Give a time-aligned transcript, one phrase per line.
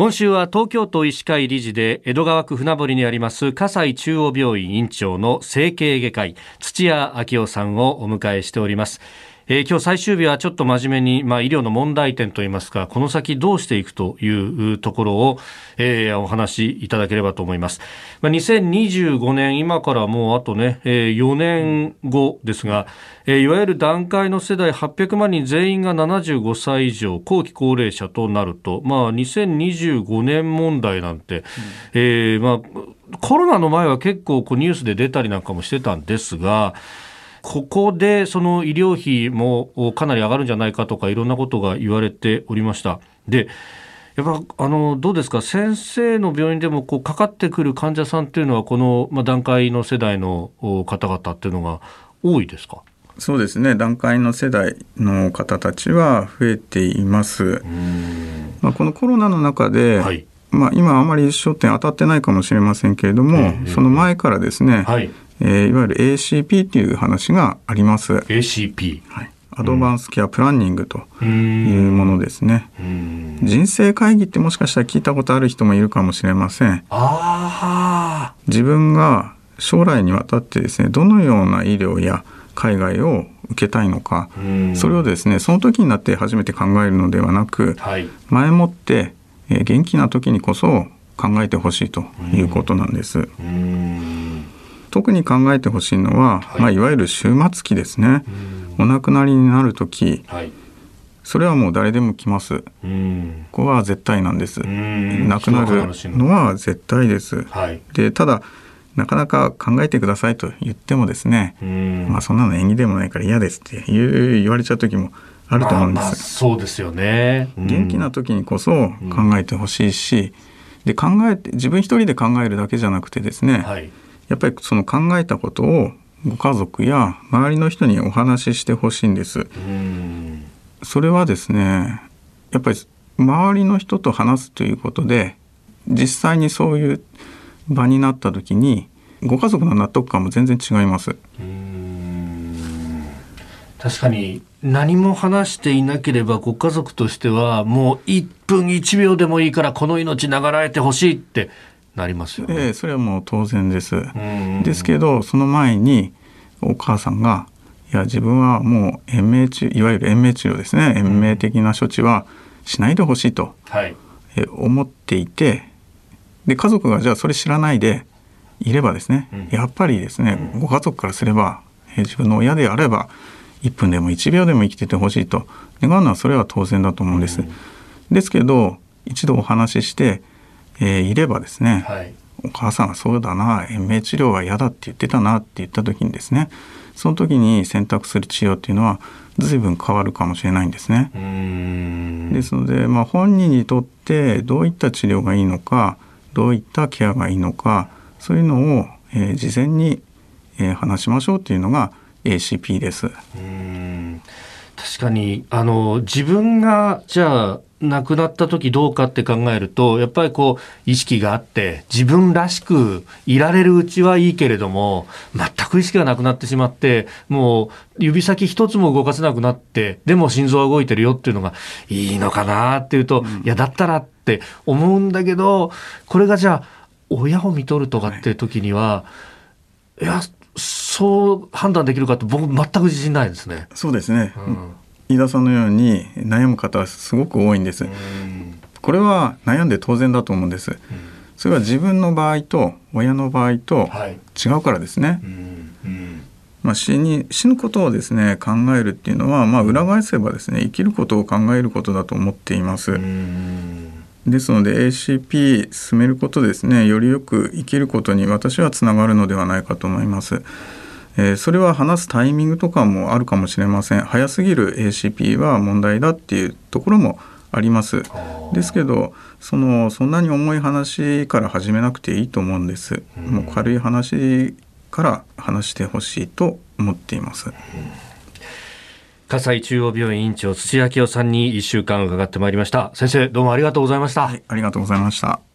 [0.00, 9.02] 今週は東京都医師会理事で江戸川区船堀にあります葛西中央病院院長の整形外科医土屋昭夫さんをお迎えしております。
[9.52, 14.28] えー、今日最終日はちょっと真面目に、まあ、医療の問題点といいますか、この先どうしていくとい
[14.74, 15.40] うところを、
[15.76, 17.80] えー、お話しいただければと思います。
[18.20, 22.86] まあ、2025年、今からもうあとね、えー、4年後ですが、
[23.26, 31.44] えー、いわゆる段階の世代800万人全員が75歳以上、後期高齢者となると、まあ、2025年問題なんて、うん、
[31.94, 36.74] えー、まあ、コロナの前は結構こうニュースで出たりなんかもしてたんですが、
[37.42, 43.00] ここでその医療費もかなり上がるんじゃないかとかいろんなことが言われておりました。
[43.28, 43.48] で
[44.16, 45.40] やっぱあのどうですか？
[45.40, 50.50] 先生の病院でもこうかかってくる患者さんっていうのはこの、まあ、段階の世代の
[50.86, 51.80] 方々っていうのが
[52.22, 52.82] 多いですか？
[53.18, 53.74] そうですね。
[53.74, 57.62] 段階の世代の方たちは増えています。
[58.60, 68.14] まあ、このコロナの中で、はい、まあ、今あまり焦点当たってないかもしれませんけれども、えー、その前からですね、はい、えー、いわゆる ACP っていう話があります。
[68.14, 72.70] ACP、はい、アドバンスケアプランニングというものですね。
[73.42, 76.84] 人生会議ってもしかしたら聞いたことある人もいるかもしれません。
[78.46, 82.24] 自分が将来にわたってですねどのような医療や
[82.54, 84.28] 海外を受けたいのか。
[84.74, 89.14] それをですねその時になって初めて考えるのではなく、はい、前もって、
[89.48, 93.28] えー、元気な時にこそ考えてほしいということなんです。
[94.90, 96.60] 特に考えてほしいのは、はい。
[96.60, 98.24] まあ、いわゆる終末期ですね。
[98.78, 100.50] お亡くなりになる時、はい、
[101.22, 102.60] それはもう誰でも来ます。
[102.60, 102.64] こ
[103.52, 104.60] こは絶対なんです。
[104.60, 108.42] 亡くなるのは絶対です、はい、でただ
[108.96, 111.56] なかなか考えてくださいと言ってもですね
[112.08, 115.12] まあそんなの縁起でもないから嫌ですって言われちゃう時も
[115.48, 120.32] あると思うんです、まあ、そうですよね、元気な時にこそ考えてほしいし、
[120.84, 123.90] で考えて自分一人で考えるだけじゃなくてですね、はい
[124.30, 125.90] やっぱりその考えたことを
[126.26, 129.46] ご家族や周りの人にお話ししてほしいんです。
[130.82, 132.00] それはですね
[132.52, 132.78] やっぱり
[133.18, 135.36] 周りの人と話すということで
[135.88, 137.00] 実際にそういう
[137.68, 138.88] 場になった時に
[139.22, 141.16] ご家族の納得感も全然違います。
[143.78, 151.48] 確かに何も話していなければご家族としてはもう1分1秒でもいいからこの命流れてほしいって
[151.94, 152.54] なりますよね。
[152.56, 154.02] えー、それはもう当然です。
[154.64, 156.12] ですけどその前に
[156.60, 157.46] お母さんが
[157.92, 160.94] いや自分はもう延命治いわゆる延命治療ですね。
[160.96, 162.26] 延命的な処置は
[162.64, 163.96] しないでほしいと、はい、
[164.36, 165.68] え思っていて
[166.46, 168.06] で家族がじゃあそれ知らないで
[168.60, 171.62] いればですね、うん、やっぱりですね、うん、ご家族からすれば、
[171.96, 173.08] え自分の親であれば
[173.62, 175.46] 1分でも1秒でも生きててほしいと。
[175.80, 177.40] 願うのはそれは当然だと思うんです。
[177.40, 177.50] うん、
[178.10, 180.22] ですけど一度お話しして
[180.80, 182.14] えー、いればですね、はい、
[182.44, 186.48] お母さんがそうだな延命治療は嫌だって言ってたなって言った時にですね
[186.94, 189.00] その時に選択する治療っていうのは
[189.38, 191.10] 随分変わるかもしれないんですね。
[192.32, 195.96] ですので、まあ、本人にとってどういった治療がいいのか
[196.34, 200.02] どういったケアがいいのかそういうのを、えー、事前に、
[200.58, 201.92] えー、話しましょうっていうのが
[202.24, 203.08] ACP です。
[203.08, 221.54] 確かにあの自分がじゃあ亡くなった時どうかって考えるとやっぱりこう意識があって自分らしくいられるうちはいいけれども全く意識がなくなってしまってもう指先一つも動かせなくなってでも心臓は動いてるよっていうのが
[221.88, 225.72] いいのかなっていうと、うん、いやだったらって思うんだけど
[226.06, 229.04] これがじゃあ親を見とるとかって時には、は
[230.02, 230.20] い、いや
[230.56, 233.68] そう判断できるかって僕全く自信ないですね。
[233.74, 234.74] そうですね、うん
[235.10, 237.86] 飯田さんのように悩む方はすごく多いんです。
[238.80, 240.78] これは悩んで当然だと思うんです。
[241.36, 243.88] それは自分の場合と親の場合と
[244.36, 245.20] 違うからですね。
[246.62, 252.92] まあ、死に死ぬことをですね考えるっていうのは、まあ、裏返せばですね生きることを考えることだと思っています。
[254.26, 260.42] ですので ACP 進めることですねよりよく生きることに私はつながるのではないかと思います。
[261.16, 264.00] えー、それは話すタイミングとかもあるかもしれません。
[264.00, 267.18] 早すぎる ACP は問題だっていうところも
[267.52, 268.02] あります。
[268.52, 274.54] ですけどそのそんなに重い話から始めなくていいと思うんです、うん、もう軽い話
[274.90, 277.54] から話してほしいと思っています、うん、
[279.28, 282.90] 葛西中央病院院長土屋明夫さんに1週間伺ってまいりました。
[282.94, 285.49] 先生どうもありがとうございました、はい、ありがとうございました